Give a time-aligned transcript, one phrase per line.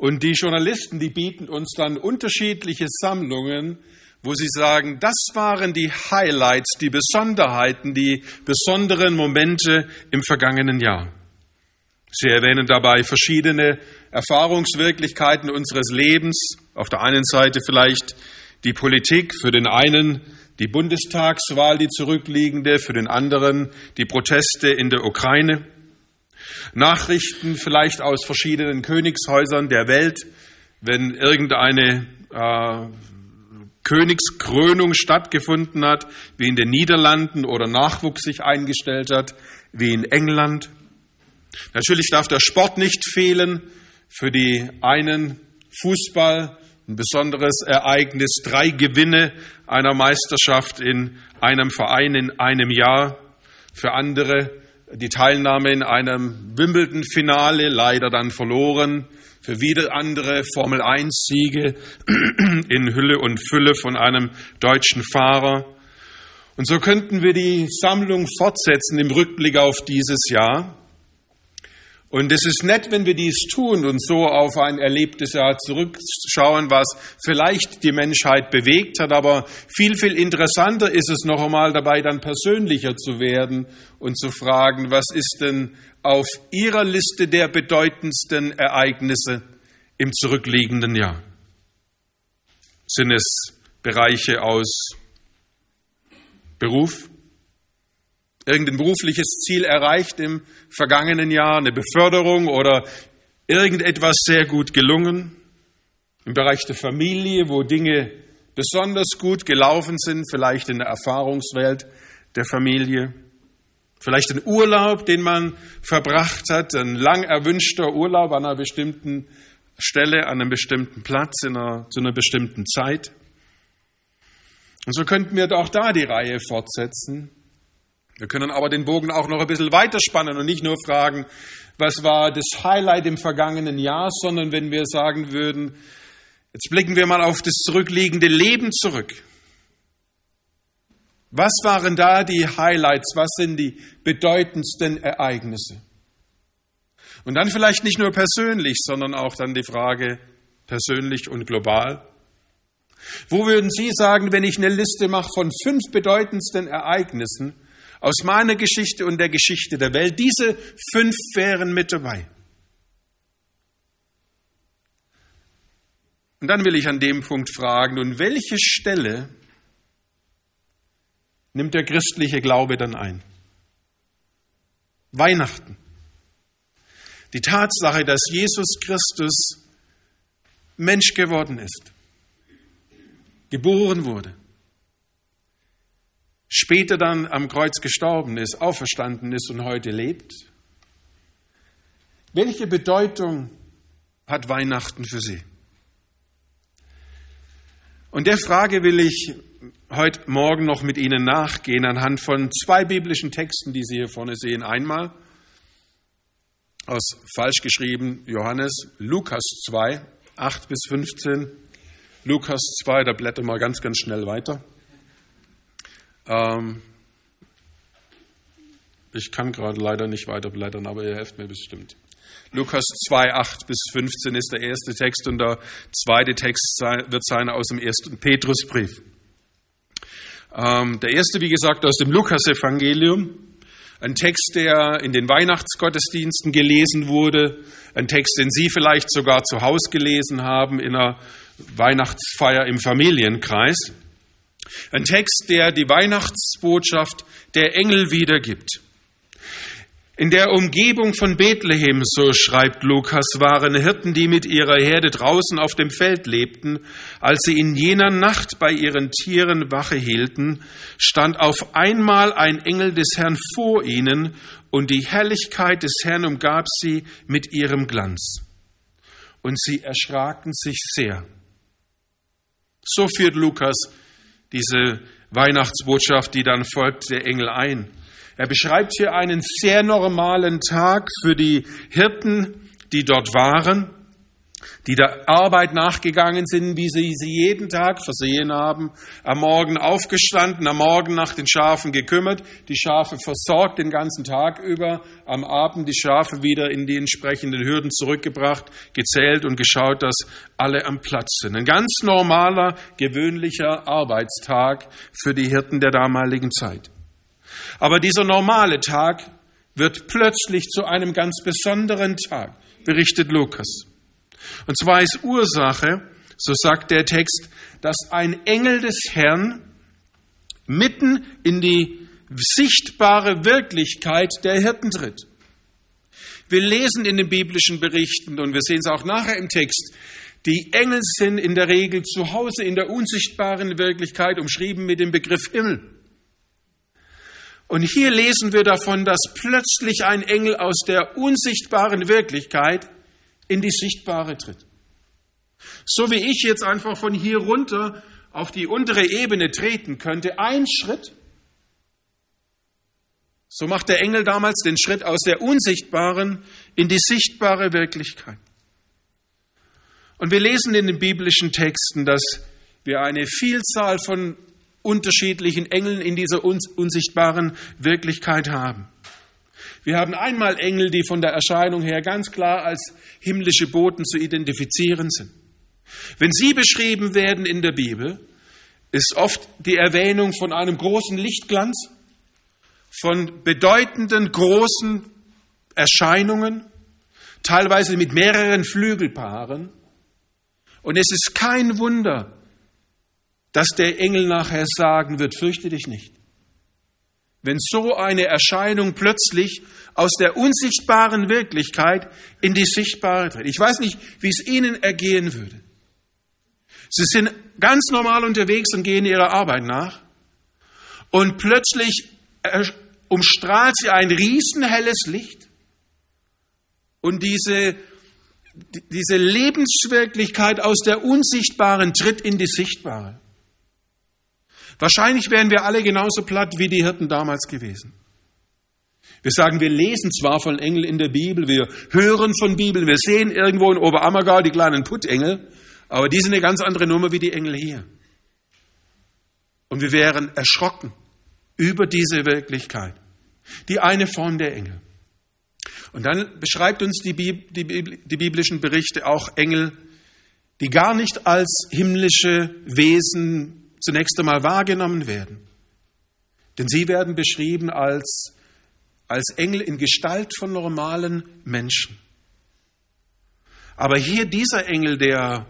[0.00, 3.80] Und die Journalisten, die bieten uns dann unterschiedliche Sammlungen,
[4.22, 11.12] wo sie sagen, das waren die Highlights, die Besonderheiten, die besonderen Momente im vergangenen Jahr.
[12.10, 13.78] Sie erwähnen dabei verschiedene
[14.10, 16.56] Erfahrungswirklichkeiten unseres Lebens.
[16.72, 18.16] Auf der einen Seite vielleicht
[18.64, 20.22] die Politik, für den einen
[20.60, 25.66] die Bundestagswahl, die zurückliegende, für den anderen die Proteste in der Ukraine.
[26.74, 30.20] Nachrichten vielleicht aus verschiedenen Königshäusern der Welt,
[30.80, 32.86] wenn irgendeine äh,
[33.84, 39.34] Königskrönung stattgefunden hat, wie in den Niederlanden oder Nachwuchs sich eingestellt hat,
[39.72, 40.70] wie in England.
[41.74, 43.62] Natürlich darf der Sport nicht fehlen.
[44.08, 45.40] Für die einen
[45.82, 46.58] Fußball,
[46.88, 49.32] ein besonderes Ereignis, drei Gewinne
[49.66, 53.18] einer Meisterschaft in einem Verein in einem Jahr.
[53.72, 54.59] Für andere
[54.94, 59.06] die Teilnahme in einem Wimbledon-Finale, leider dann verloren.
[59.42, 61.74] Für wieder andere Formel-1-Siege
[62.68, 65.64] in Hülle und Fülle von einem deutschen Fahrer.
[66.56, 70.76] Und so könnten wir die Sammlung fortsetzen im Rückblick auf dieses Jahr.
[72.10, 76.68] Und es ist nett, wenn wir dies tun und so auf ein erlebtes Jahr zurückschauen,
[76.68, 76.86] was
[77.24, 79.12] vielleicht die Menschheit bewegt hat.
[79.12, 83.66] Aber viel, viel interessanter ist es noch einmal dabei, dann persönlicher zu werden
[84.00, 89.42] und zu fragen, was ist denn auf Ihrer Liste der bedeutendsten Ereignisse
[89.96, 91.22] im zurückliegenden Jahr?
[92.88, 94.96] Sind es Bereiche aus
[96.58, 97.09] Beruf,
[98.50, 102.84] irgendein berufliches Ziel erreicht im vergangenen Jahr, eine Beförderung oder
[103.46, 105.36] irgendetwas sehr gut gelungen.
[106.24, 108.12] Im Bereich der Familie, wo Dinge
[108.54, 111.86] besonders gut gelaufen sind, vielleicht in der Erfahrungswelt
[112.36, 113.14] der Familie.
[114.00, 119.26] Vielleicht ein Urlaub, den man verbracht hat, ein lang erwünschter Urlaub an einer bestimmten
[119.78, 123.12] Stelle, an einem bestimmten Platz, in einer, zu einer bestimmten Zeit.
[124.86, 127.30] Und so könnten wir auch da die Reihe fortsetzen.
[128.20, 131.24] Wir können aber den Bogen auch noch ein bisschen weiterspannen und nicht nur fragen,
[131.78, 135.74] was war das Highlight im vergangenen Jahr, sondern wenn wir sagen würden,
[136.52, 139.14] jetzt blicken wir mal auf das zurückliegende Leben zurück.
[141.30, 143.12] Was waren da die Highlights?
[143.14, 145.80] Was sind die bedeutendsten Ereignisse?
[147.24, 150.18] Und dann vielleicht nicht nur persönlich, sondern auch dann die Frage
[150.66, 152.06] persönlich und global.
[153.30, 157.54] Wo würden Sie sagen, wenn ich eine Liste mache von fünf bedeutendsten Ereignissen,
[158.00, 160.18] aus meiner Geschichte und der Geschichte der Welt.
[160.18, 160.56] Diese
[160.92, 162.26] fünf wären mit dabei.
[166.40, 169.28] Und dann will ich an dem Punkt fragen, nun welche Stelle
[171.52, 173.22] nimmt der christliche Glaube dann ein?
[175.12, 175.76] Weihnachten.
[177.34, 179.66] Die Tatsache, dass Jesus Christus
[180.76, 181.92] Mensch geworden ist,
[183.50, 184.34] geboren wurde,
[186.50, 190.34] später dann am Kreuz gestorben ist, auferstanden ist und heute lebt?
[192.32, 193.50] Welche Bedeutung
[194.26, 195.42] hat Weihnachten für Sie?
[198.10, 199.34] Und der Frage will ich
[199.90, 204.34] heute Morgen noch mit Ihnen nachgehen anhand von zwei biblischen Texten, die Sie hier vorne
[204.34, 204.62] sehen.
[204.62, 205.12] Einmal
[206.86, 210.00] aus falsch geschrieben Johannes, Lukas 2,
[210.36, 211.50] 8 bis 15.
[212.24, 214.64] Lukas 2, da blättern wir ganz, ganz schnell weiter.
[216.30, 216.80] Ähm,
[219.12, 221.96] ich kann gerade leider nicht weiterblättern, aber ihr helft mir bestimmt.
[222.52, 225.58] Lukas 2, 8 bis 15 ist der erste Text und der
[225.92, 229.02] zweite Text wird sein aus dem ersten Petrusbrief.
[230.54, 233.30] Ähm, der erste, wie gesagt, aus dem Lukas-Evangelium.
[234.00, 237.58] Ein Text, der in den Weihnachtsgottesdiensten gelesen wurde.
[237.94, 241.18] Ein Text, den Sie vielleicht sogar zu Hause gelesen haben in einer
[241.76, 243.76] Weihnachtsfeier im Familienkreis.
[244.92, 248.80] Ein Text, der die Weihnachtsbotschaft der Engel wiedergibt.
[250.20, 255.58] In der Umgebung von Bethlehem, so schreibt Lukas, waren Hirten, die mit ihrer Herde draußen
[255.58, 256.80] auf dem Feld lebten.
[257.20, 260.62] Als sie in jener Nacht bei ihren Tieren Wache hielten,
[260.98, 264.34] stand auf einmal ein Engel des Herrn vor ihnen
[264.68, 268.42] und die Herrlichkeit des Herrn umgab sie mit ihrem Glanz.
[269.40, 271.24] Und sie erschraken sich sehr.
[272.84, 273.76] So führt Lukas
[274.52, 275.00] diese
[275.30, 277.88] Weihnachtsbotschaft, die dann folgt, der Engel ein.
[278.36, 283.90] Er beschreibt hier einen sehr normalen Tag für die Hirten, die dort waren.
[284.86, 288.90] Die der Arbeit nachgegangen sind, wie sie sie jeden Tag versehen haben,
[289.24, 294.58] am Morgen aufgestanden, am Morgen nach den Schafen gekümmert, die Schafe versorgt den ganzen Tag
[294.58, 300.16] über, am Abend die Schafe wieder in die entsprechenden Hürden zurückgebracht, gezählt und geschaut, dass
[300.56, 301.56] alle am Platz sind.
[301.56, 304.88] Ein ganz normaler, gewöhnlicher Arbeitstag
[305.22, 306.90] für die Hirten der damaligen Zeit.
[307.78, 309.22] Aber dieser normale Tag
[309.74, 312.54] wird plötzlich zu einem ganz besonderen Tag,
[312.84, 313.89] berichtet Lukas.
[314.66, 317.48] Und zwar ist Ursache, so sagt der Text,
[317.80, 319.62] dass ein Engel des Herrn
[320.66, 325.26] mitten in die sichtbare Wirklichkeit der Hirten tritt.
[326.48, 329.94] Wir lesen in den biblischen Berichten und wir sehen es auch nachher im Text,
[330.46, 335.10] die Engel sind in der Regel zu Hause in der unsichtbaren Wirklichkeit umschrieben mit dem
[335.10, 335.82] Begriff Himmel.
[337.68, 342.88] Und hier lesen wir davon, dass plötzlich ein Engel aus der unsichtbaren Wirklichkeit
[343.50, 344.64] in die sichtbare tritt.
[345.84, 348.02] So wie ich jetzt einfach von hier runter
[348.32, 351.12] auf die untere Ebene treten könnte, ein Schritt,
[353.48, 356.44] so macht der Engel damals den Schritt aus der unsichtbaren
[356.76, 358.38] in die sichtbare Wirklichkeit.
[360.18, 362.22] Und wir lesen in den biblischen Texten, dass
[362.84, 364.36] wir eine Vielzahl von
[364.82, 368.86] unterschiedlichen Engeln in dieser unsichtbaren Wirklichkeit haben.
[369.84, 374.18] Wir haben einmal Engel, die von der Erscheinung her ganz klar als himmlische Boten zu
[374.18, 375.30] identifizieren sind.
[376.18, 378.20] Wenn sie beschrieben werden in der Bibel,
[378.92, 381.88] ist oft die Erwähnung von einem großen Lichtglanz,
[383.00, 385.04] von bedeutenden großen
[385.74, 386.66] Erscheinungen,
[387.42, 389.70] teilweise mit mehreren Flügelpaaren.
[390.82, 392.36] Und es ist kein Wunder,
[393.52, 396.19] dass der Engel nachher sagen wird, fürchte dich nicht.
[397.42, 399.62] Wenn so eine Erscheinung plötzlich
[399.94, 402.10] aus der unsichtbaren Wirklichkeit
[402.40, 403.46] in die sichtbare tritt.
[403.46, 405.60] Ich weiß nicht, wie es Ihnen ergehen würde.
[406.90, 410.00] Sie sind ganz normal unterwegs und gehen ihrer Arbeit nach
[411.10, 412.08] und plötzlich
[413.08, 415.48] umstrahlt sie ein riesenhelles Licht
[417.00, 417.76] und diese,
[418.90, 423.20] diese Lebenswirklichkeit aus der unsichtbaren tritt in die sichtbare.
[424.80, 427.92] Wahrscheinlich wären wir alle genauso platt wie die Hirten damals gewesen.
[429.22, 432.96] Wir sagen, wir lesen zwar von Engeln in der Bibel, wir hören von Bibel, wir
[432.96, 435.48] sehen irgendwo in Oberammergau die kleinen Puttengel,
[435.88, 437.84] aber die sind eine ganz andere Nummer wie die Engel hier.
[439.68, 440.92] Und wir wären erschrocken
[441.56, 442.94] über diese Wirklichkeit,
[443.68, 444.80] die eine Form der Engel.
[445.92, 449.72] Und dann beschreibt uns die, Bib die, Bib die biblischen Berichte auch Engel,
[450.60, 455.46] die gar nicht als himmlische Wesen zunächst einmal wahrgenommen werden.
[456.58, 458.34] Denn sie werden beschrieben als,
[459.08, 461.98] als Engel in Gestalt von normalen Menschen.
[463.76, 465.46] Aber hier dieser Engel, der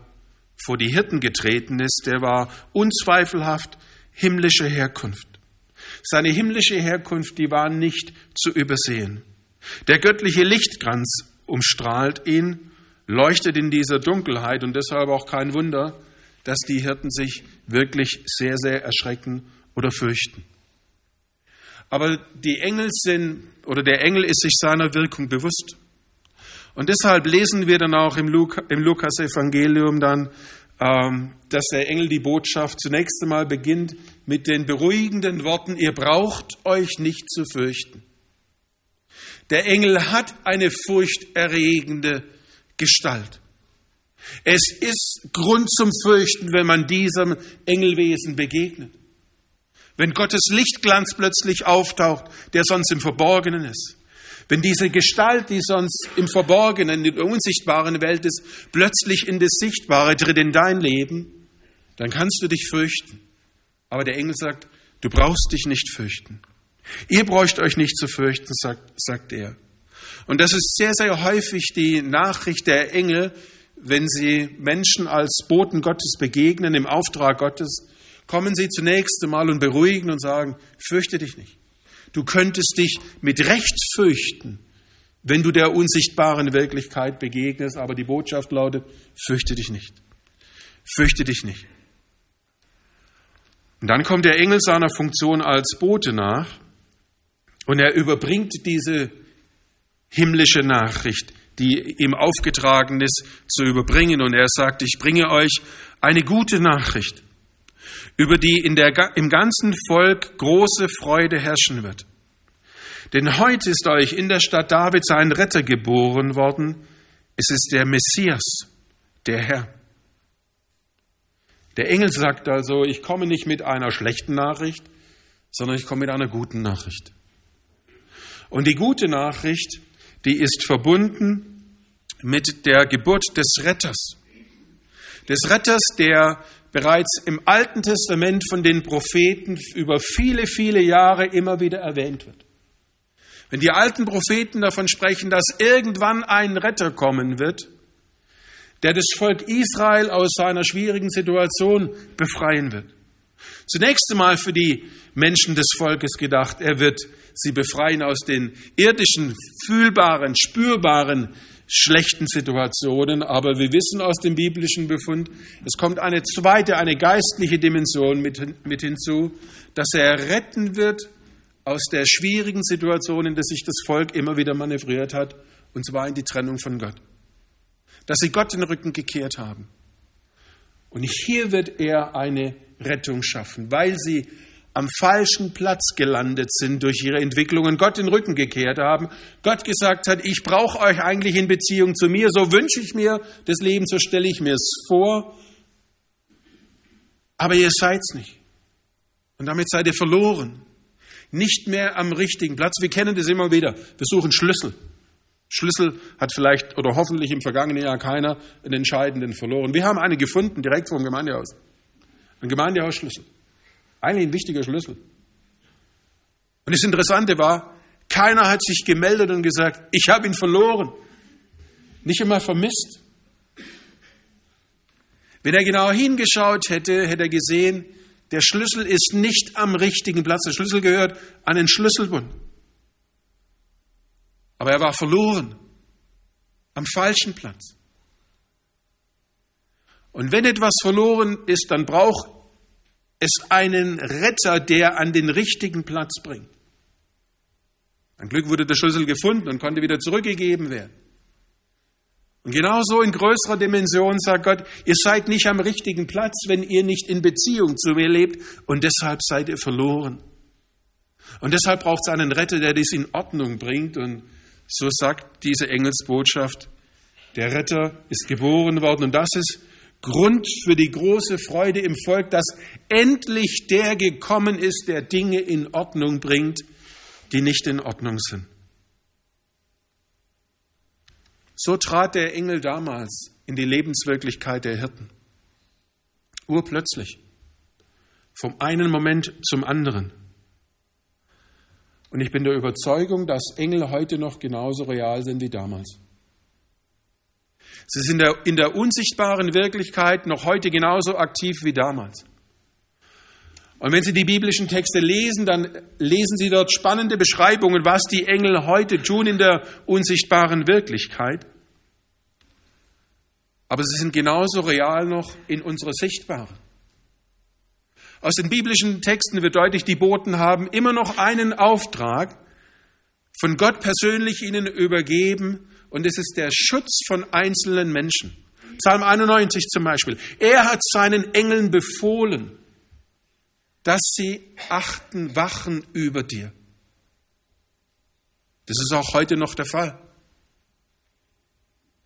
[0.65, 3.79] vor die Hirten getreten ist, der war unzweifelhaft
[4.12, 5.26] himmlische Herkunft.
[6.03, 9.23] Seine himmlische Herkunft, die war nicht zu übersehen.
[9.88, 12.71] Der göttliche Lichtkranz umstrahlt ihn,
[13.06, 16.00] leuchtet in dieser Dunkelheit und deshalb auch kein Wunder,
[16.44, 19.45] dass die Hirten sich wirklich sehr, sehr erschrecken
[19.75, 20.45] oder fürchten.
[21.89, 25.77] Aber die Engel sind, oder der Engel ist sich seiner Wirkung bewusst.
[26.75, 30.31] Und deshalb lesen wir dann auch im, Lukas-Evangelium dann,
[30.81, 36.65] ähm, dass der Engel die Botschaft zunächst einmal beginnt mit den beruhigenden Worten, ihr braucht
[36.65, 38.03] euch nicht zu fürchten.
[39.51, 42.23] Der Engel hat eine furchterregende
[42.77, 43.41] Gestalt.
[44.44, 48.93] Es ist Grund zum Fürchten, wenn man diesem Engelwesen begegnet.
[49.97, 52.25] Wenn Gottes Lichtglanz plötzlich auftaucht,
[52.55, 53.97] der sonst im Verborgenen ist.
[54.49, 59.50] Wenn diese Gestalt, die sonst im Verborgenen, in der unsichtbaren Welt ist, plötzlich in das
[59.52, 61.49] Sichtbare tritt in dein Leben,
[61.97, 63.21] dann kannst du dich fürchten.
[63.90, 64.66] Aber der Engel sagt,
[65.02, 66.40] du brauchst dich nicht fürchten.
[67.09, 69.57] Ihr bräucht euch nicht zu fürchten, sagt, sagt er.
[70.26, 73.33] Und das ist sehr, sehr häufig die Nachricht der Engel,
[73.83, 77.89] wenn sie Menschen als Boten Gottes begegnen, im Auftrag Gottes,
[78.27, 81.59] kommen sie zunächst einmal und beruhigen und sagen, fürchte dich nicht.
[82.13, 84.59] Du könntest dich mit Recht fürchten,
[85.23, 88.85] wenn du der unsichtbaren Wirklichkeit begegnest, aber die Botschaft lautet,
[89.27, 89.95] fürchte dich nicht.
[90.85, 91.67] Fürchte dich nicht.
[93.81, 96.59] Und dann kommt der Engel seiner Funktion als Bote nach
[97.67, 99.11] und er überbringt diese
[100.09, 104.23] himmlische Nachricht die ihm aufgetragen ist, zu überbringen.
[104.23, 105.61] Und er sagt, ich bringe euch
[106.00, 107.23] eine gute Nachricht,
[108.17, 112.07] über die in der, im ganzen Volk große Freude herrschen wird.
[113.12, 116.87] Denn heute ist euch in der Stadt Davids ein Retter geboren worden.
[117.37, 118.43] Es ist der Messias,
[119.26, 119.75] der Herr.
[121.76, 124.85] Der Engel sagt also, ich komme nicht mit einer schlechten Nachricht,
[125.50, 127.12] sondern ich komme mit einer guten Nachricht.
[128.49, 129.81] Und die gute Nachricht,
[130.25, 131.50] die ist verbunden
[132.23, 134.17] mit der Geburt des Retters.
[135.29, 141.61] Des Retters, der bereits im Alten Testament von den Propheten über viele, viele Jahre immer
[141.61, 142.45] wieder erwähnt wird.
[143.50, 147.69] Wenn die alten Propheten davon sprechen, dass irgendwann ein Retter kommen wird,
[148.83, 152.87] der das Volk Israel aus seiner schwierigen Situation befreien wird.
[153.67, 154.85] Zunächst einmal für die
[155.15, 157.00] Menschen des Volkes gedacht, er wird
[157.35, 159.35] sie befreien aus den irdischen,
[159.67, 161.35] fühlbaren, spürbaren,
[161.71, 163.23] schlechten Situationen.
[163.23, 165.31] Aber wir wissen aus dem biblischen Befund,
[165.65, 169.33] es kommt eine zweite, eine geistliche Dimension mit, mit hinzu,
[169.75, 171.09] dass er retten wird
[171.65, 175.37] aus der schwierigen Situation, in der sich das Volk immer wieder manövriert hat,
[175.73, 176.97] und zwar in die Trennung von Gott.
[178.07, 179.69] Dass sie Gott den Rücken gekehrt haben.
[180.89, 184.27] Und hier wird er eine Rettung schaffen, weil sie
[184.73, 189.09] am falschen Platz gelandet sind durch ihre Entwicklungen, Gott den Rücken gekehrt haben,
[189.43, 193.21] Gott gesagt hat, ich brauche euch eigentlich in Beziehung zu mir, so wünsche ich mir
[193.47, 195.37] das Leben, so stelle ich mir es vor,
[197.37, 198.39] aber ihr seid's nicht.
[199.39, 200.62] Und damit seid ihr verloren.
[201.31, 202.75] Nicht mehr am richtigen Platz.
[202.81, 203.75] Wir kennen das immer wieder.
[203.75, 204.75] Wir suchen Schlüssel.
[205.49, 209.73] Schlüssel hat vielleicht oder hoffentlich im vergangenen Jahr keiner einen entscheidenden verloren.
[209.73, 211.57] Wir haben einen gefunden, direkt vor dem Gemeindehaus.
[212.41, 213.25] Ein Gemeindehausschlüssel.
[214.00, 214.97] Eigentlich ein wichtiger Schlüssel.
[216.64, 217.75] Und das Interessante war,
[218.09, 220.92] keiner hat sich gemeldet und gesagt, ich habe ihn verloren.
[222.04, 223.00] Nicht einmal vermisst.
[225.42, 227.87] Wenn er genau hingeschaut hätte, hätte er gesehen,
[228.30, 230.42] der Schlüssel ist nicht am richtigen Platz.
[230.45, 232.33] Der Schlüssel gehört an den Schlüsselbund.
[234.59, 235.57] Aber er war verloren.
[236.75, 237.76] Am falschen Platz.
[240.12, 242.28] Und wenn etwas verloren ist, dann braucht
[243.21, 246.49] es einen Retter, der an den richtigen Platz bringt.
[248.17, 250.93] Ein Glück wurde der Schlüssel gefunden und konnte wieder zurückgegeben werden.
[252.43, 256.83] Und genauso in größerer Dimension sagt Gott, ihr seid nicht am richtigen Platz, wenn ihr
[256.83, 260.23] nicht in Beziehung zu mir lebt und deshalb seid ihr verloren.
[261.41, 264.23] Und deshalb braucht es einen Retter, der dies in Ordnung bringt und
[264.67, 266.69] so sagt diese Engelsbotschaft,
[267.37, 269.61] der Retter ist geboren worden und das ist
[270.02, 272.47] Grund für die große Freude im Volk, dass
[272.88, 276.61] endlich der gekommen ist, der Dinge in Ordnung bringt,
[277.33, 278.47] die nicht in Ordnung sind.
[281.54, 285.11] So trat der Engel damals in die Lebenswirklichkeit der Hirten.
[286.47, 287.19] Urplötzlich.
[288.33, 290.12] Vom einen Moment zum anderen.
[292.09, 295.99] Und ich bin der Überzeugung, dass Engel heute noch genauso real sind wie damals.
[297.92, 302.25] Sie sind in der unsichtbaren Wirklichkeit noch heute genauso aktiv wie damals.
[303.80, 308.28] Und wenn Sie die biblischen Texte lesen, dann lesen Sie dort spannende Beschreibungen, was die
[308.28, 311.47] Engel heute tun in der unsichtbaren Wirklichkeit.
[313.68, 316.56] Aber sie sind genauso real noch in unserer sichtbaren.
[318.20, 322.38] Aus den biblischen Texten wird deutlich, die Boten haben immer noch einen Auftrag,
[323.40, 328.37] von Gott persönlich ihnen übergeben, und es ist der Schutz von einzelnen Menschen.
[328.78, 330.16] Psalm 91 zum Beispiel.
[330.38, 332.59] Er hat seinen Engeln befohlen,
[333.82, 336.52] dass sie achten, wachen über dir.
[338.66, 339.99] Das ist auch heute noch der Fall.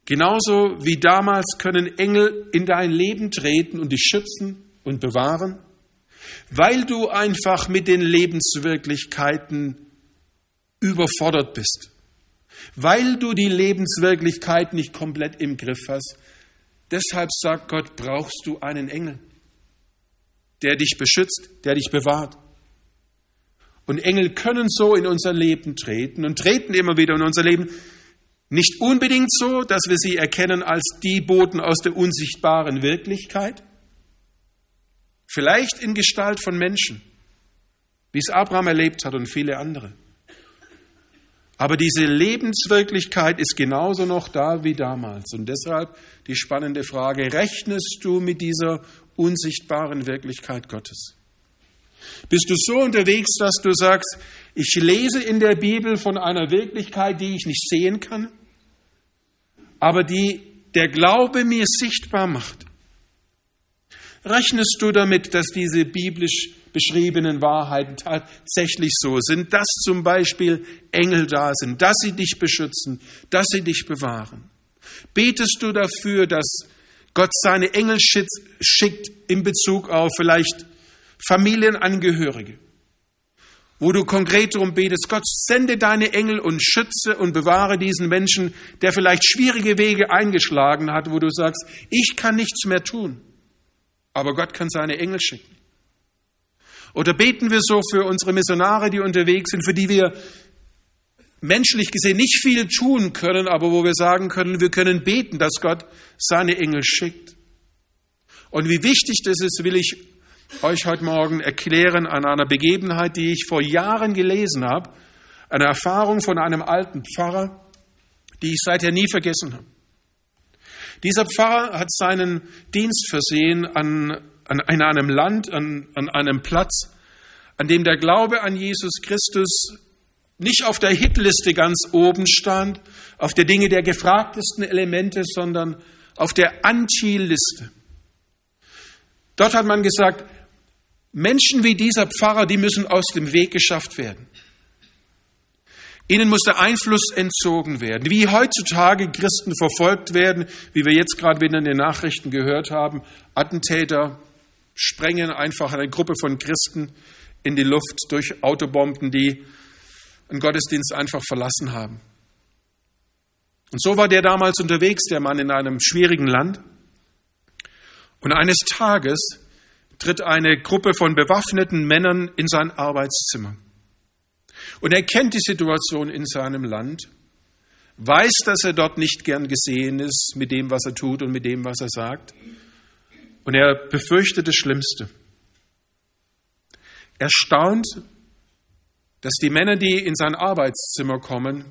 [0.06, 5.62] Genauso wie damals können Engel in dein Leben treten und dich schützen und bewahren,
[6.50, 9.86] weil du einfach mit den Lebenswirklichkeiten
[10.80, 11.93] überfordert bist
[12.76, 16.16] weil du die Lebenswirklichkeit nicht komplett im Griff hast.
[16.90, 19.18] Deshalb sagt Gott, brauchst du einen Engel,
[20.62, 22.36] der dich beschützt, der dich bewahrt.
[23.86, 27.68] Und Engel können so in unser Leben treten und treten immer wieder in unser Leben.
[28.48, 33.62] Nicht unbedingt so, dass wir sie erkennen als die Boten aus der unsichtbaren Wirklichkeit.
[35.26, 37.02] Vielleicht in Gestalt von Menschen,
[38.12, 39.92] wie es Abraham erlebt hat und viele andere.
[41.56, 45.32] Aber diese Lebenswirklichkeit ist genauso noch da wie damals.
[45.34, 45.96] Und deshalb
[46.26, 48.82] die spannende Frage, rechnest du mit dieser
[49.16, 51.14] unsichtbaren Wirklichkeit Gottes?
[52.28, 54.18] Bist du so unterwegs, dass du sagst,
[54.54, 58.32] ich lese in der Bibel von einer Wirklichkeit, die ich nicht sehen kann,
[59.80, 60.40] aber die
[60.74, 62.64] der Glaube mir sichtbar macht?
[64.24, 71.26] Rechnest du damit, dass diese biblisch beschriebenen Wahrheiten tatsächlich so sind, dass zum Beispiel Engel
[71.26, 73.00] da sind, dass sie dich beschützen,
[73.30, 74.50] dass sie dich bewahren?
[75.14, 76.44] Betest du dafür, dass
[77.14, 80.66] Gott seine Engel schickt in Bezug auf vielleicht
[81.26, 82.58] Familienangehörige,
[83.78, 88.52] wo du konkret darum betest, Gott sende deine Engel und schütze und bewahre diesen Menschen,
[88.82, 93.20] der vielleicht schwierige Wege eingeschlagen hat, wo du sagst, ich kann nichts mehr tun,
[94.12, 95.54] aber Gott kann seine Engel schicken.
[96.94, 100.14] Oder beten wir so für unsere Missionare, die unterwegs sind, für die wir
[101.40, 105.60] menschlich gesehen nicht viel tun können, aber wo wir sagen können, wir können beten, dass
[105.60, 105.84] Gott
[106.16, 107.34] seine Engel schickt.
[108.50, 109.96] Und wie wichtig das ist, will ich
[110.62, 114.90] euch heute Morgen erklären an einer Begebenheit, die ich vor Jahren gelesen habe,
[115.50, 117.68] eine Erfahrung von einem alten Pfarrer,
[118.42, 119.64] die ich seither nie vergessen habe.
[121.02, 126.90] Dieser Pfarrer hat seinen Dienst versehen an, an, in einem Land, an, an einem Platz,
[127.56, 129.78] an dem der Glaube an Jesus Christus
[130.38, 132.80] nicht auf der Hitliste ganz oben stand,
[133.18, 135.76] auf der Dinge der gefragtesten Elemente, sondern
[136.16, 137.70] auf der Anti-Liste.
[139.36, 140.24] Dort hat man gesagt,
[141.12, 144.26] Menschen wie dieser Pfarrer, die müssen aus dem Weg geschafft werden.
[146.06, 148.10] Ihnen muss der Einfluss entzogen werden.
[148.10, 153.02] Wie heutzutage Christen verfolgt werden, wie wir jetzt gerade wieder in den Nachrichten gehört haben,
[153.34, 154.18] Attentäter
[154.74, 156.92] sprengen einfach eine Gruppe von Christen
[157.42, 159.44] in die Luft durch Autobomben, die
[160.28, 162.00] einen Gottesdienst einfach verlassen haben.
[163.70, 166.60] Und so war der damals unterwegs, der Mann in einem schwierigen Land.
[168.20, 169.40] Und eines Tages
[169.98, 173.56] tritt eine Gruppe von bewaffneten Männern in sein Arbeitszimmer.
[174.80, 177.08] Und er kennt die Situation in seinem Land,
[177.96, 181.44] weiß, dass er dort nicht gern gesehen ist mit dem, was er tut und mit
[181.44, 182.32] dem, was er sagt.
[183.44, 185.08] Und er befürchtet das Schlimmste.
[187.18, 187.86] Er staunt,
[189.20, 191.64] dass die Männer, die in sein Arbeitszimmer kommen,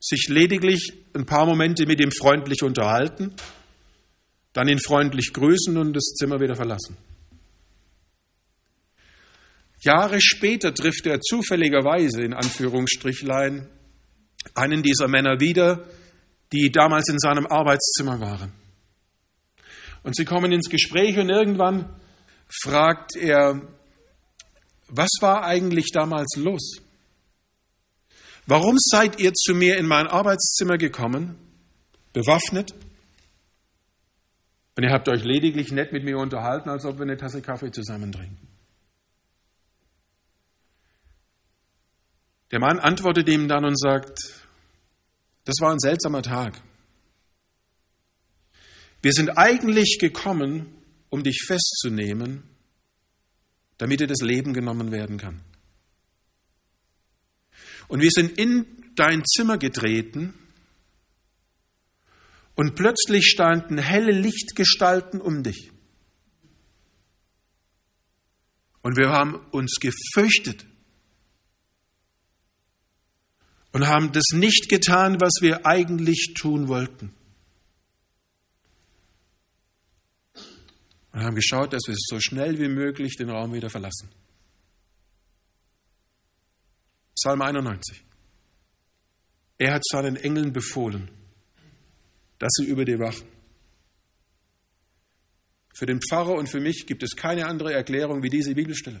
[0.00, 3.34] sich lediglich ein paar Momente mit ihm freundlich unterhalten,
[4.52, 6.96] dann ihn freundlich grüßen und das Zimmer wieder verlassen.
[9.80, 13.68] Jahre später trifft er zufälligerweise in Anführungsstrichlein
[14.54, 15.86] einen dieser Männer wieder,
[16.52, 18.52] die damals in seinem Arbeitszimmer waren.
[20.08, 21.94] Und sie kommen ins Gespräch und irgendwann
[22.62, 23.60] fragt er,
[24.86, 26.80] was war eigentlich damals los?
[28.46, 31.36] Warum seid ihr zu mir in mein Arbeitszimmer gekommen,
[32.14, 32.72] bewaffnet?
[34.78, 37.70] Und ihr habt euch lediglich nett mit mir unterhalten, als ob wir eine Tasse Kaffee
[37.70, 38.48] zusammen trinken.
[42.50, 44.20] Der Mann antwortet ihm dann und sagt,
[45.44, 46.62] das war ein seltsamer Tag.
[49.02, 50.66] Wir sind eigentlich gekommen,
[51.08, 52.42] um dich festzunehmen
[53.78, 55.40] damit dir das Leben genommen werden kann.
[57.86, 60.34] Und wir sind in dein Zimmer getreten
[62.56, 65.70] und plötzlich standen helle Lichtgestalten um dich.
[68.82, 70.66] Und wir haben uns gefürchtet
[73.72, 77.14] und haben das nicht getan, was wir eigentlich tun wollten.
[81.12, 84.08] Und haben geschaut, dass wir so schnell wie möglich den Raum wieder verlassen.
[87.14, 88.04] Psalm 91.
[89.58, 91.10] Er hat seinen Engeln befohlen,
[92.38, 93.26] dass sie über dir wachen.
[95.74, 99.00] Für den Pfarrer und für mich gibt es keine andere Erklärung wie diese Bibelstelle.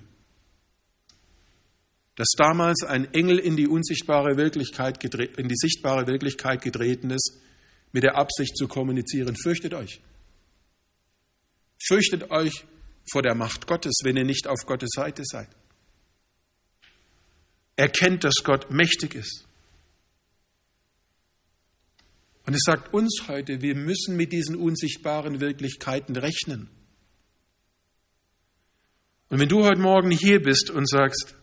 [2.16, 5.02] Dass damals ein Engel in die unsichtbare Wirklichkeit,
[5.38, 7.38] in die sichtbare Wirklichkeit getreten ist,
[7.92, 9.36] mit der Absicht zu kommunizieren.
[9.36, 10.00] Fürchtet euch.
[11.86, 12.64] Fürchtet euch
[13.10, 15.48] vor der Macht Gottes, wenn ihr nicht auf Gottes Seite seid.
[17.76, 19.46] Erkennt, dass Gott mächtig ist.
[22.44, 26.70] Und es sagt uns heute, wir müssen mit diesen unsichtbaren Wirklichkeiten rechnen.
[29.28, 31.34] Und wenn du heute Morgen hier bist und sagst,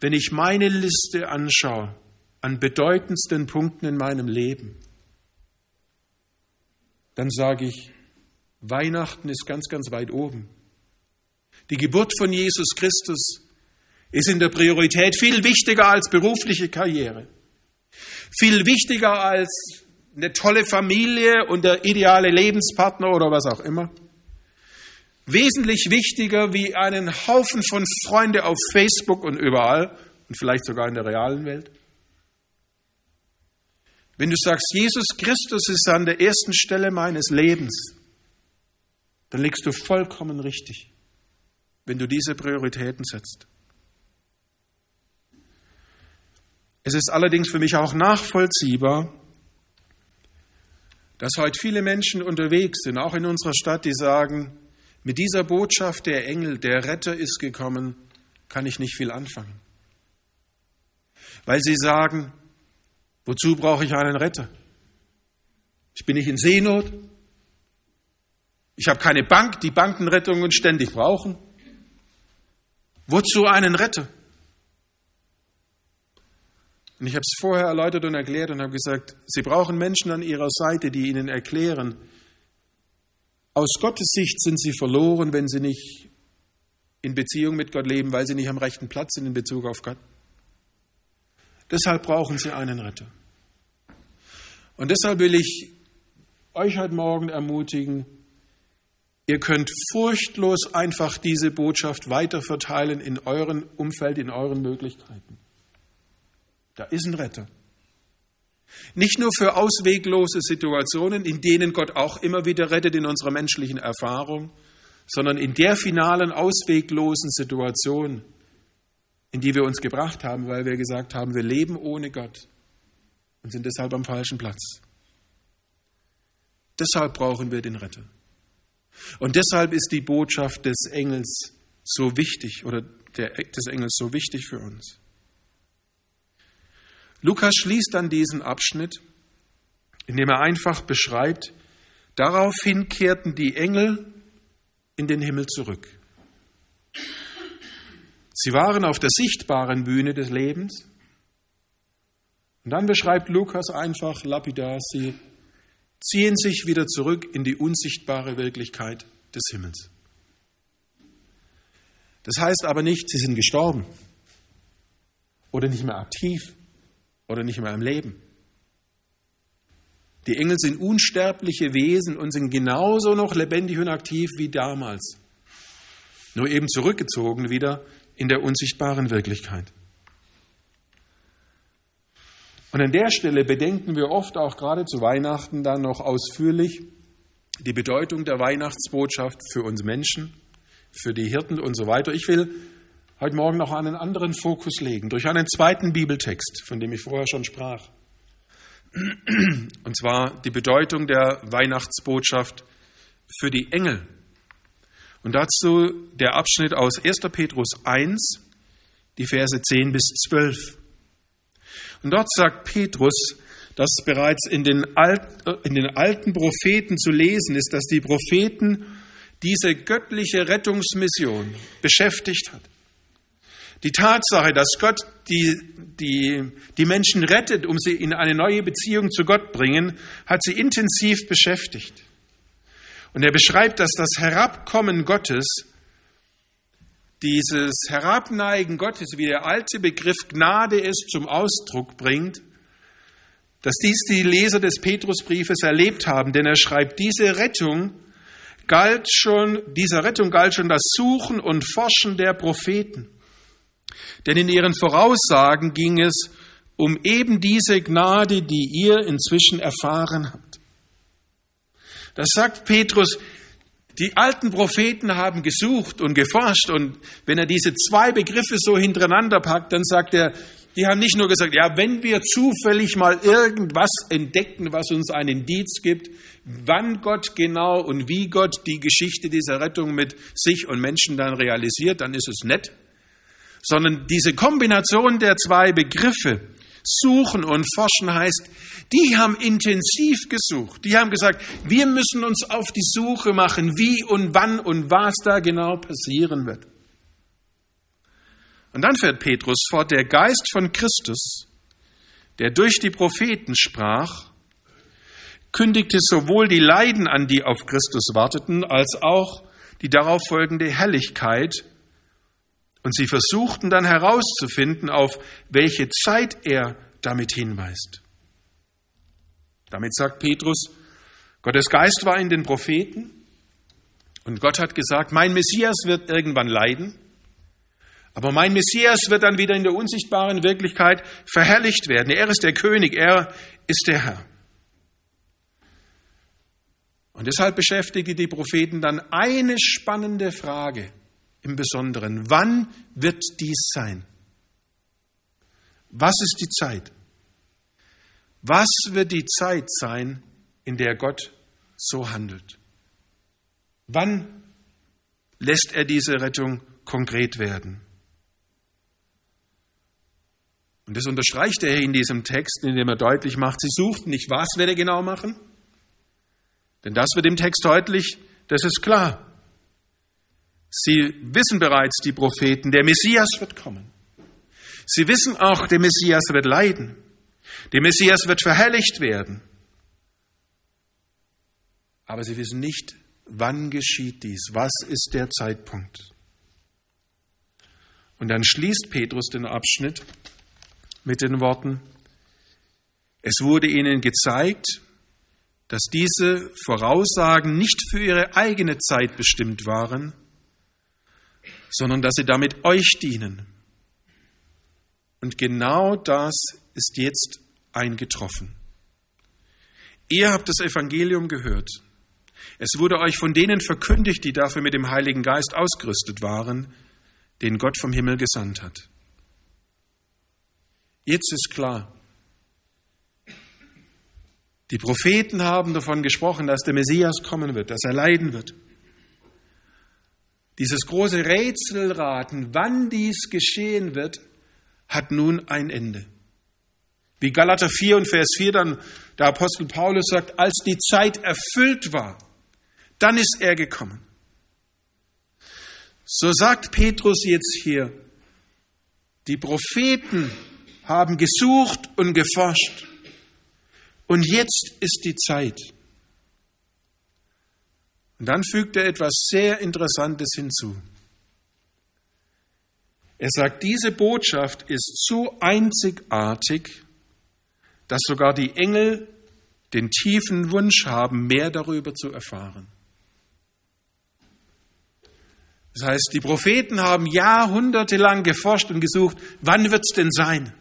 [0.00, 1.94] wenn ich meine Liste anschaue
[2.40, 4.78] an bedeutendsten Punkten in meinem Leben,
[7.16, 7.90] dann sage ich,
[8.60, 10.48] Weihnachten ist ganz, ganz weit oben.
[11.70, 13.42] Die Geburt von Jesus Christus
[14.10, 17.28] ist in der Priorität viel wichtiger als berufliche Karriere,
[18.38, 19.84] viel wichtiger als
[20.16, 23.90] eine tolle Familie und der ideale Lebenspartner oder was auch immer.
[25.26, 29.96] Wesentlich wichtiger wie einen Haufen von Freunde auf Facebook und überall
[30.28, 31.70] und vielleicht sogar in der realen Welt.
[34.16, 37.97] Wenn du sagst, Jesus Christus ist an der ersten Stelle meines Lebens,
[39.30, 40.90] dann liegst du vollkommen richtig,
[41.84, 43.46] wenn du diese Prioritäten setzt.
[46.84, 49.12] Es ist allerdings für mich auch nachvollziehbar,
[51.18, 54.56] dass heute viele Menschen unterwegs sind, auch in unserer Stadt, die sagen,
[55.02, 57.96] mit dieser Botschaft der Engel, der Retter ist gekommen,
[58.48, 59.60] kann ich nicht viel anfangen.
[61.44, 62.32] Weil sie sagen,
[63.24, 64.48] wozu brauche ich einen Retter?
[65.94, 66.92] Ich bin nicht in Seenot.
[68.78, 71.36] Ich habe keine Bank, die Bankenrettungen ständig brauchen.
[73.08, 74.08] Wozu einen Retter?
[77.00, 80.22] Und ich habe es vorher erläutert und erklärt und habe gesagt, Sie brauchen Menschen an
[80.22, 81.96] Ihrer Seite, die Ihnen erklären,
[83.52, 86.08] aus Gottes Sicht sind Sie verloren, wenn Sie nicht
[87.02, 89.82] in Beziehung mit Gott leben, weil Sie nicht am rechten Platz sind in Bezug auf
[89.82, 89.98] Gott.
[91.68, 93.08] Deshalb brauchen Sie einen Retter.
[94.76, 95.72] Und deshalb will ich
[96.54, 98.06] euch heute Morgen ermutigen,
[99.28, 105.38] ihr könnt furchtlos einfach diese Botschaft weiterverteilen in eurem Umfeld, in euren Möglichkeiten.
[106.74, 107.46] Da ist ein Retter.
[108.94, 113.78] Nicht nur für ausweglose Situationen, in denen Gott auch immer wieder rettet in unserer menschlichen
[113.78, 114.50] Erfahrung,
[115.06, 118.22] sondern in der finalen ausweglosen Situation,
[119.30, 122.48] in die wir uns gebracht haben, weil wir gesagt haben, wir leben ohne Gott
[123.42, 124.80] und sind deshalb am falschen Platz.
[126.78, 128.04] Deshalb brauchen wir den Retter.
[129.18, 132.82] Und deshalb ist die Botschaft des Engels so wichtig oder
[133.16, 134.98] der, des Engels so wichtig für uns.
[137.20, 139.00] Lukas schließt dann diesen Abschnitt,
[140.06, 141.52] indem er einfach beschreibt,
[142.14, 144.12] daraufhin kehrten die Engel
[144.96, 145.88] in den Himmel zurück.
[148.34, 150.88] Sie waren auf der sichtbaren Bühne des Lebens.
[152.64, 155.14] Und dann beschreibt Lukas einfach lapidar, sie
[156.00, 159.90] ziehen sich wieder zurück in die unsichtbare Wirklichkeit des Himmels.
[162.22, 163.86] Das heißt aber nicht, sie sind gestorben
[165.50, 166.54] oder nicht mehr aktiv
[167.26, 168.16] oder nicht mehr im Leben.
[170.26, 175.16] Die Engel sind unsterbliche Wesen und sind genauso noch lebendig und aktiv wie damals,
[176.34, 177.84] nur eben zurückgezogen wieder
[178.14, 179.72] in der unsichtbaren Wirklichkeit.
[182.70, 186.82] Und an der Stelle bedenken wir oft auch gerade zu Weihnachten dann noch ausführlich
[187.60, 190.34] die Bedeutung der Weihnachtsbotschaft für uns Menschen,
[190.92, 192.12] für die Hirten und so weiter.
[192.12, 192.50] Ich will
[193.20, 197.26] heute Morgen noch einen anderen Fokus legen, durch einen zweiten Bibeltext, von dem ich vorher
[197.26, 197.88] schon sprach.
[199.84, 202.64] Und zwar die Bedeutung der Weihnachtsbotschaft
[203.40, 204.06] für die Engel.
[205.22, 207.20] Und dazu der Abschnitt aus 1.
[207.32, 208.40] Petrus 1,
[209.18, 210.77] die Verse 10 bis 12.
[212.02, 213.36] Und dort sagt Petrus,
[213.74, 218.86] dass bereits in den, alten, in den alten Propheten zu lesen ist, dass die Propheten
[219.42, 222.62] diese göttliche Rettungsmission beschäftigt hat.
[223.84, 225.54] Die Tatsache, dass Gott die,
[226.00, 230.52] die, die Menschen rettet, um sie in eine neue Beziehung zu Gott bringen, hat sie
[230.52, 232.02] intensiv beschäftigt.
[233.12, 235.46] Und er beschreibt, dass das Herabkommen Gottes,
[237.22, 242.40] dieses Herabneigen Gottes, wie der alte Begriff Gnade ist, zum Ausdruck bringt,
[243.62, 247.94] dass dies die Leser des Petrusbriefes erlebt haben, denn er schreibt, diese Rettung
[248.68, 253.08] galt schon, dieser Rettung galt schon das Suchen und Forschen der Propheten.
[254.26, 256.30] Denn in ihren Voraussagen ging es
[256.76, 260.60] um eben diese Gnade, die ihr inzwischen erfahren habt.
[262.14, 263.18] Das sagt Petrus,
[263.98, 269.40] die alten Propheten haben gesucht und geforscht und wenn er diese zwei Begriffe so hintereinander
[269.40, 270.32] packt, dann sagt er,
[270.76, 275.26] die haben nicht nur gesagt, ja, wenn wir zufällig mal irgendwas entdecken, was uns ein
[275.26, 276.08] Indiz gibt,
[276.44, 281.34] wann Gott genau und wie Gott die Geschichte dieser Rettung mit sich und Menschen dann
[281.34, 282.70] realisiert, dann ist es nett.
[283.60, 286.42] Sondern diese Kombination der zwei Begriffe,
[286.82, 288.50] suchen und forschen heißt,
[288.92, 290.84] die haben intensiv gesucht.
[290.84, 295.14] Die haben gesagt, wir müssen uns auf die Suche machen, wie und wann und was
[295.24, 296.66] da genau passieren wird.
[298.72, 301.46] Und dann fährt Petrus fort, der Geist von Christus,
[302.38, 304.30] der durch die Propheten sprach,
[305.52, 309.42] kündigte sowohl die Leiden an, die auf Christus warteten, als auch
[309.82, 311.64] die darauf folgende Herrlichkeit
[312.88, 315.18] und sie versuchten dann herauszufinden, auf
[315.50, 318.00] welche Zeit er damit hinweist.
[319.68, 320.70] Damit sagt Petrus,
[321.42, 323.26] Gottes Geist war in den Propheten
[324.24, 326.98] und Gott hat gesagt, mein Messias wird irgendwann leiden,
[328.14, 332.08] aber mein Messias wird dann wieder in der unsichtbaren Wirklichkeit verherrlicht werden.
[332.08, 333.34] Er ist der König, er
[333.66, 334.24] ist der Herr.
[337.12, 340.90] Und deshalb beschäftige die Propheten dann eine spannende Frage
[341.42, 342.30] im Besonderen.
[342.30, 344.04] Wann wird dies sein?
[345.90, 346.92] Was ist die Zeit?
[348.42, 350.22] Was wird die Zeit sein,
[350.68, 351.32] in der Gott
[351.78, 352.58] so handelt.
[353.86, 354.42] Wann
[355.38, 357.80] lässt er diese Rettung konkret werden?
[360.86, 364.48] Und das unterstreicht er in diesem Text, indem er deutlich macht, sie suchten nicht, was
[364.56, 365.36] wird er genau machen?
[366.84, 369.27] Denn das wird im Text deutlich, das ist klar.
[370.70, 373.90] Sie wissen bereits, die Propheten, der Messias wird kommen.
[374.86, 376.96] Sie wissen auch, der Messias wird leiden.
[377.72, 379.42] Der Messias wird verherrlicht werden.
[382.06, 382.94] Aber sie wissen nicht,
[383.26, 386.10] wann geschieht dies, was ist der Zeitpunkt.
[388.18, 390.02] Und dann schließt Petrus den Abschnitt
[391.04, 391.80] mit den Worten,
[393.22, 394.80] es wurde ihnen gezeigt,
[395.68, 400.14] dass diese Voraussagen nicht für ihre eigene Zeit bestimmt waren,
[401.70, 403.46] sondern dass sie damit euch dienen.
[405.20, 406.34] Und genau das
[406.74, 407.40] ist jetzt
[407.72, 408.54] eingetroffen.
[410.08, 411.68] Ihr habt das Evangelium gehört.
[412.58, 416.72] Es wurde euch von denen verkündigt, die dafür mit dem Heiligen Geist ausgerüstet waren,
[417.42, 418.88] den Gott vom Himmel gesandt hat.
[421.04, 421.94] Jetzt ist klar.
[424.70, 428.54] Die Propheten haben davon gesprochen, dass der Messias kommen wird, dass er leiden wird.
[430.58, 434.20] Dieses große Rätselraten, wann dies geschehen wird,
[434.88, 436.04] hat nun ein Ende.
[437.20, 438.78] Wie Galater 4 und Vers 4 dann
[439.18, 442.18] der Apostel Paulus sagt, als die Zeit erfüllt war,
[442.98, 444.00] dann ist er gekommen.
[446.04, 447.92] So sagt Petrus jetzt hier,
[449.26, 450.30] die Propheten
[450.84, 452.86] haben gesucht und geforscht.
[454.06, 455.60] Und jetzt ist die Zeit.
[458.18, 460.76] Und dann fügt er etwas sehr Interessantes hinzu.
[463.18, 466.84] Er sagt, diese Botschaft ist so einzigartig,
[467.88, 469.08] dass sogar die Engel
[469.72, 472.68] den tiefen Wunsch haben, mehr darüber zu erfahren.
[475.74, 480.52] Das heißt, die Propheten haben jahrhundertelang geforscht und gesucht, wann wird es denn sein?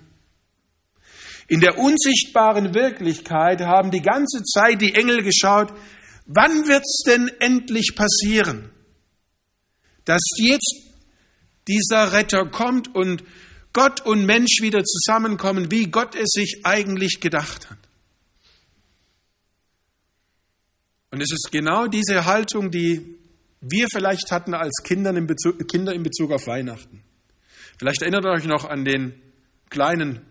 [1.48, 5.74] In der unsichtbaren Wirklichkeit haben die ganze Zeit die Engel geschaut,
[6.28, 8.70] wann wird's denn endlich passieren,
[10.06, 10.76] dass jetzt
[11.68, 13.24] dieser Retter kommt und
[13.74, 17.78] Gott und Mensch wieder zusammenkommen, wie Gott es sich eigentlich gedacht hat.
[21.12, 23.18] Und es ist genau diese Haltung, die
[23.62, 27.04] wir vielleicht hatten als Kinder in Bezug, Kinder in Bezug auf Weihnachten.
[27.78, 29.22] Vielleicht erinnert ihr euch noch an den
[29.70, 30.22] kleinen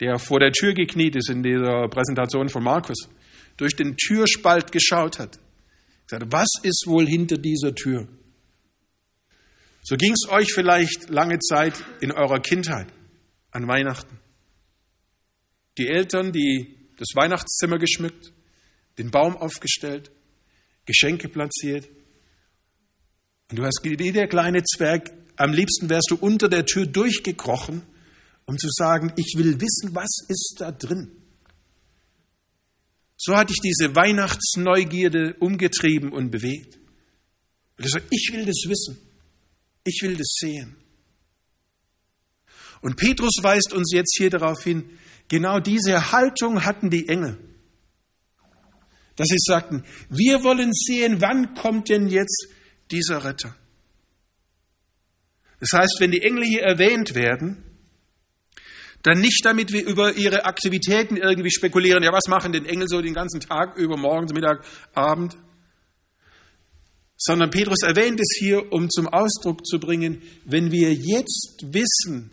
[0.00, 3.08] der vor der Tür gekniet ist in dieser Präsentation von Markus,
[3.60, 5.38] durch den Türspalt geschaut hat.
[6.06, 8.08] Gesagt, was ist wohl hinter dieser Tür?
[9.82, 12.88] So ging es euch vielleicht lange Zeit in eurer Kindheit
[13.50, 14.18] an Weihnachten.
[15.78, 18.32] Die Eltern, die das Weihnachtszimmer geschmückt,
[18.98, 20.10] den Baum aufgestellt,
[20.84, 21.88] Geschenke platziert.
[23.50, 27.82] Und du hast wie der kleine Zwerg, am liebsten wärst du unter der Tür durchgekrochen
[28.50, 31.12] um zu sagen, ich will wissen, was ist da drin.
[33.22, 36.78] So hatte ich diese Weihnachtsneugierde umgetrieben und bewegt.
[37.76, 38.98] Und ich, ich will das wissen.
[39.84, 40.74] Ich will das sehen.
[42.80, 47.36] Und Petrus weist uns jetzt hier darauf hin, genau diese Haltung hatten die Engel.
[49.16, 52.48] Dass sie sagten, wir wollen sehen, wann kommt denn jetzt
[52.90, 53.54] dieser Retter.
[55.58, 57.69] Das heißt, wenn die Engel hier erwähnt werden,
[59.02, 63.00] dann nicht damit wir über ihre Aktivitäten irgendwie spekulieren, ja, was machen denn Engel so
[63.00, 65.36] den ganzen Tag über, morgens, Mittag, Abend,
[67.16, 72.30] sondern Petrus erwähnt es hier, um zum Ausdruck zu bringen, wenn wir jetzt wissen,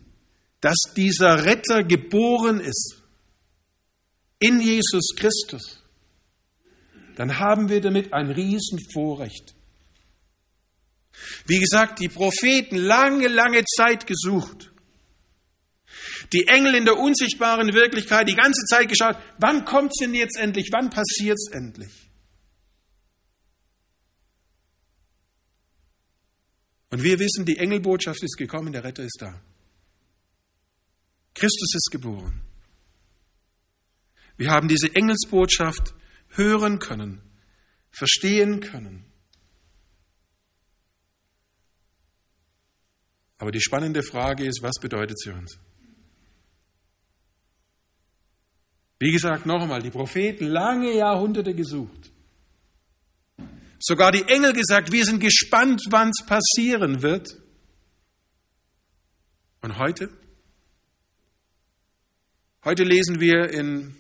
[0.62, 3.02] dass dieser Retter geboren ist
[4.40, 5.84] in Jesus Christus,
[7.16, 9.56] dann haben wir damit ein Riesenvorrecht.
[11.46, 14.72] Wie gesagt, die Propheten lange, lange Zeit gesucht
[16.34, 20.38] die Engel in der unsichtbaren Wirklichkeit die ganze Zeit geschaut, wann kommt es denn jetzt
[20.38, 22.08] endlich, wann passiert es endlich?
[26.90, 29.42] Und wir wissen, die Engelbotschaft ist gekommen, der Retter ist da.
[31.34, 32.42] Christus ist geboren.
[34.38, 35.94] Wir haben diese Engelsbotschaft
[36.30, 37.22] hören können,
[37.92, 39.06] verstehen können.
[43.38, 45.60] Aber die spannende Frage ist, was bedeutet sie uns?
[49.00, 52.12] Wie gesagt, noch einmal, die Propheten lange Jahrhunderte gesucht.
[53.80, 57.38] Sogar die Engel gesagt, wir sind gespannt, wann es passieren wird.
[59.62, 60.10] Und heute?
[62.64, 63.96] Heute lesen wir in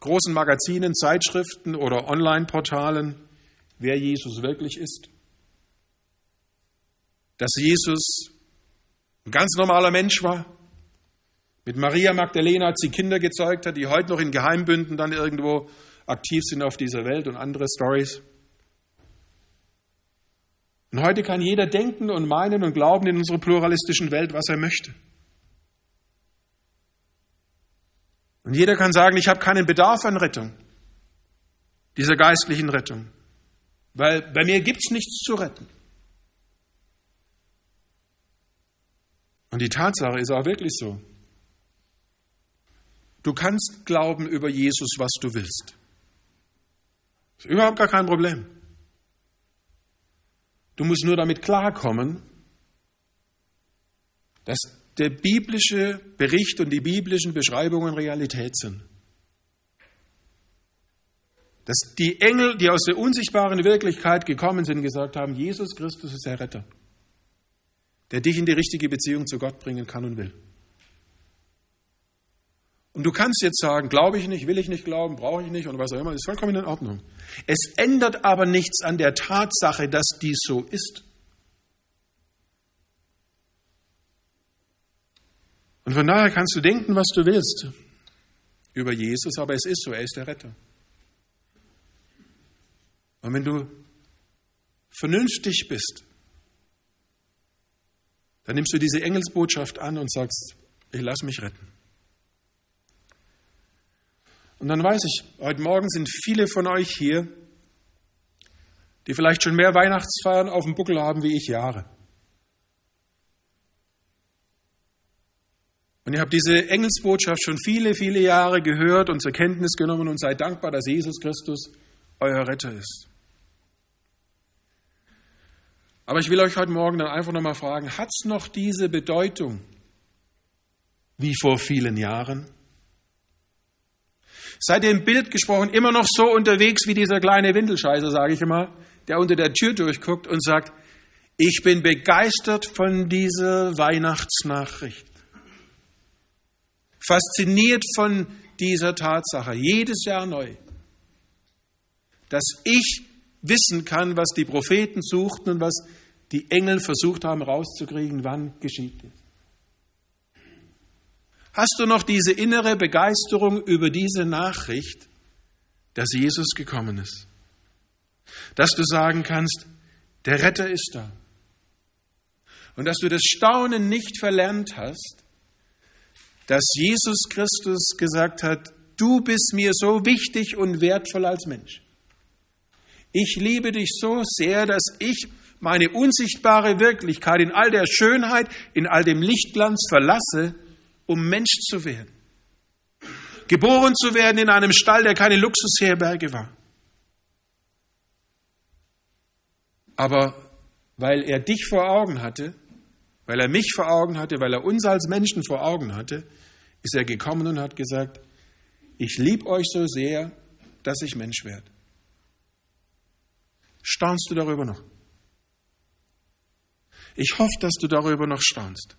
[0.00, 3.16] großen Magazinen, Zeitschriften oder Online-Portalen,
[3.78, 5.08] wer Jesus wirklich ist.
[7.38, 8.30] Dass Jesus
[9.24, 10.46] ein ganz normaler Mensch war.
[11.68, 15.68] Mit Maria Magdalena, als sie Kinder gezeugt hat, die heute noch in Geheimbünden dann irgendwo
[16.06, 18.22] aktiv sind auf dieser Welt und andere Stories.
[20.90, 24.56] Und heute kann jeder denken und meinen und glauben in unserer pluralistischen Welt, was er
[24.56, 24.94] möchte.
[28.44, 30.54] Und jeder kann sagen, ich habe keinen Bedarf an Rettung,
[31.98, 33.10] dieser geistlichen Rettung,
[33.92, 35.68] weil bei mir gibt es nichts zu retten.
[39.50, 40.98] Und die Tatsache ist auch wirklich so.
[43.22, 45.76] Du kannst glauben über Jesus, was du willst.
[47.38, 48.46] Ist überhaupt gar kein Problem.
[50.76, 52.22] Du musst nur damit klarkommen,
[54.44, 54.58] dass
[54.96, 58.82] der biblische Bericht und die biblischen Beschreibungen Realität sind.
[61.64, 66.24] Dass die Engel, die aus der unsichtbaren Wirklichkeit gekommen sind, gesagt haben, Jesus Christus ist
[66.24, 66.64] der Retter,
[68.10, 70.32] der dich in die richtige Beziehung zu Gott bringen kann und will.
[72.98, 75.68] Und du kannst jetzt sagen, glaube ich nicht, will ich nicht glauben, brauche ich nicht
[75.68, 77.00] und was auch immer, ist vollkommen in Ordnung.
[77.46, 81.04] Es ändert aber nichts an der Tatsache, dass dies so ist.
[85.84, 87.68] Und von daher kannst du denken, was du willst
[88.72, 90.52] über Jesus, aber es ist so, er ist der Retter.
[93.20, 93.70] Und wenn du
[94.90, 96.02] vernünftig bist,
[98.42, 100.56] dann nimmst du diese Engelsbotschaft an und sagst,
[100.90, 101.77] ich lass mich retten.
[104.58, 107.28] Und dann weiß ich, heute Morgen sind viele von euch hier,
[109.06, 111.84] die vielleicht schon mehr Weihnachtsfeiern auf dem Buckel haben wie ich Jahre.
[116.04, 120.18] Und ihr habt diese Engelsbotschaft schon viele, viele Jahre gehört und zur Kenntnis genommen und
[120.18, 121.70] seid dankbar, dass Jesus Christus
[122.18, 123.08] euer Retter ist.
[126.06, 129.60] Aber ich will euch heute Morgen dann einfach nochmal fragen, hat es noch diese Bedeutung
[131.18, 132.46] wie vor vielen Jahren?
[134.68, 138.74] Ihr im Bild gesprochen immer noch so unterwegs wie dieser kleine Windelscheißer, sage ich immer,
[139.06, 140.72] der unter der Tür durchguckt und sagt,
[141.36, 145.06] ich bin begeistert von dieser Weihnachtsnachricht.
[146.98, 148.26] Fasziniert von
[148.58, 150.56] dieser Tatsache, jedes Jahr neu,
[152.28, 153.02] dass ich
[153.40, 155.74] wissen kann, was die Propheten suchten und was
[156.32, 159.17] die Engel versucht haben rauszukriegen, wann geschieht es.
[161.52, 165.08] Hast du noch diese innere Begeisterung über diese Nachricht,
[165.94, 167.26] dass Jesus gekommen ist?
[168.54, 169.66] Dass du sagen kannst,
[170.24, 171.10] der Retter ist da.
[172.76, 175.24] Und dass du das Staunen nicht verlernt hast,
[176.46, 181.82] dass Jesus Christus gesagt hat, du bist mir so wichtig und wertvoll als Mensch.
[183.12, 185.26] Ich liebe dich so sehr, dass ich
[185.60, 190.54] meine unsichtbare Wirklichkeit in all der Schönheit, in all dem Lichtglanz verlasse
[191.08, 192.12] um Mensch zu werden.
[193.48, 196.54] Geboren zu werden in einem Stall, der keine Luxusherberge war.
[199.96, 200.34] Aber
[200.98, 202.54] weil er dich vor Augen hatte,
[203.24, 206.26] weil er mich vor Augen hatte, weil er uns als Menschen vor Augen hatte,
[206.82, 208.20] ist er gekommen und hat gesagt,
[208.98, 210.30] ich liebe euch so sehr,
[210.82, 211.70] dass ich Mensch werde.
[213.82, 214.82] Staunst du darüber noch?
[217.16, 218.96] Ich hoffe, dass du darüber noch staunst.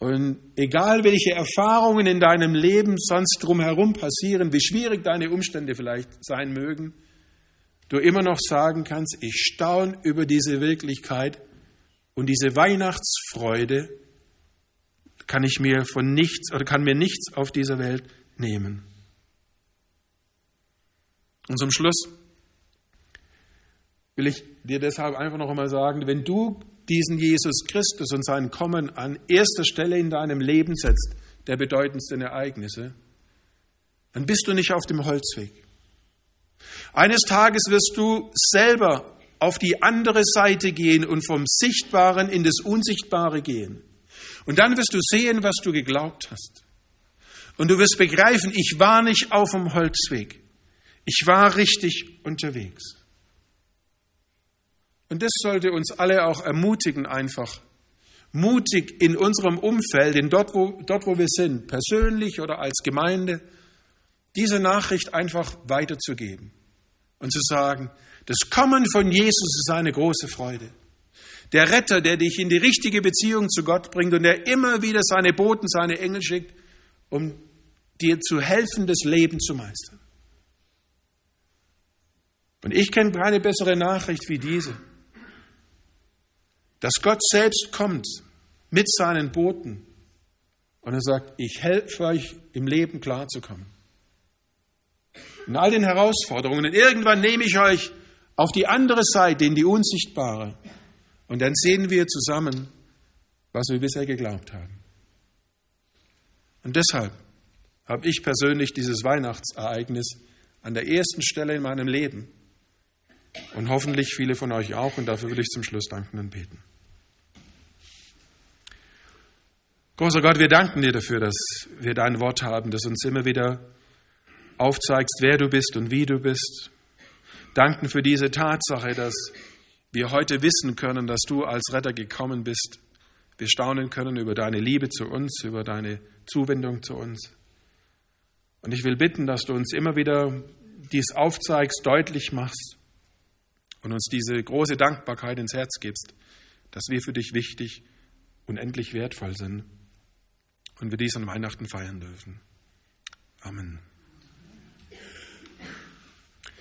[0.00, 6.24] Und egal welche Erfahrungen in deinem Leben sonst drumherum passieren, wie schwierig deine Umstände vielleicht
[6.24, 6.94] sein mögen,
[7.90, 11.42] du immer noch sagen kannst, ich staune über diese Wirklichkeit
[12.14, 13.90] und diese Weihnachtsfreude
[15.26, 18.04] kann ich mir von nichts oder kann mir nichts auf dieser Welt
[18.38, 18.82] nehmen.
[21.46, 22.08] Und zum Schluss
[24.16, 26.58] will ich dir deshalb einfach noch einmal sagen, wenn du
[26.90, 31.14] diesen Jesus Christus und sein Kommen an erster Stelle in deinem Leben setzt,
[31.46, 32.94] der bedeutendsten Ereignisse,
[34.12, 35.52] dann bist du nicht auf dem Holzweg.
[36.92, 42.60] Eines Tages wirst du selber auf die andere Seite gehen und vom Sichtbaren in das
[42.62, 43.82] Unsichtbare gehen.
[44.44, 46.64] Und dann wirst du sehen, was du geglaubt hast.
[47.56, 50.42] Und du wirst begreifen, ich war nicht auf dem Holzweg.
[51.04, 52.99] Ich war richtig unterwegs.
[55.10, 57.60] Und das sollte uns alle auch ermutigen, einfach
[58.32, 63.42] mutig in unserem Umfeld, in dort, wo, dort, wo wir sind, persönlich oder als Gemeinde,
[64.36, 66.52] diese Nachricht einfach weiterzugeben
[67.18, 67.90] und zu sagen,
[68.26, 70.70] das Kommen von Jesus ist eine große Freude.
[71.52, 75.00] Der Retter, der dich in die richtige Beziehung zu Gott bringt und der immer wieder
[75.02, 76.54] seine Boten, seine Engel schickt,
[77.08, 77.34] um
[78.00, 79.98] dir zu helfen, das Leben zu meistern.
[82.62, 84.76] Und ich kenne keine bessere Nachricht wie diese,
[86.80, 88.06] dass Gott selbst kommt
[88.70, 89.86] mit seinen Boten
[90.80, 93.66] und er sagt, ich helfe euch im Leben klarzukommen.
[95.46, 96.66] In all den Herausforderungen.
[96.66, 97.90] Und irgendwann nehme ich euch
[98.36, 100.56] auf die andere Seite, in die unsichtbare.
[101.26, 102.68] Und dann sehen wir zusammen,
[103.52, 104.80] was wir bisher geglaubt haben.
[106.62, 107.12] Und deshalb
[107.86, 110.06] habe ich persönlich dieses Weihnachtsereignis
[110.62, 112.28] an der ersten Stelle in meinem Leben
[113.54, 114.96] und hoffentlich viele von euch auch.
[114.96, 116.58] Und dafür will ich zum Schluss danken und beten.
[120.00, 121.34] Großer Gott, wir danken dir dafür, dass
[121.78, 123.60] wir dein Wort haben, das uns immer wieder
[124.56, 126.70] aufzeigst, wer du bist und wie du bist.
[127.52, 129.12] Danken für diese Tatsache, dass
[129.92, 132.78] wir heute wissen können, dass du als Retter gekommen bist.
[133.36, 137.34] Wir staunen können über deine Liebe zu uns, über deine Zuwendung zu uns.
[138.62, 140.32] Und ich will bitten, dass du uns immer wieder
[140.92, 142.78] dies aufzeigst, deutlich machst
[143.82, 146.14] und uns diese große Dankbarkeit ins Herz gibst,
[146.70, 147.82] dass wir für dich wichtig
[148.46, 149.64] und endlich wertvoll sind
[150.80, 152.40] und wir dies an Weihnachten feiern dürfen.
[153.42, 153.89] Amen.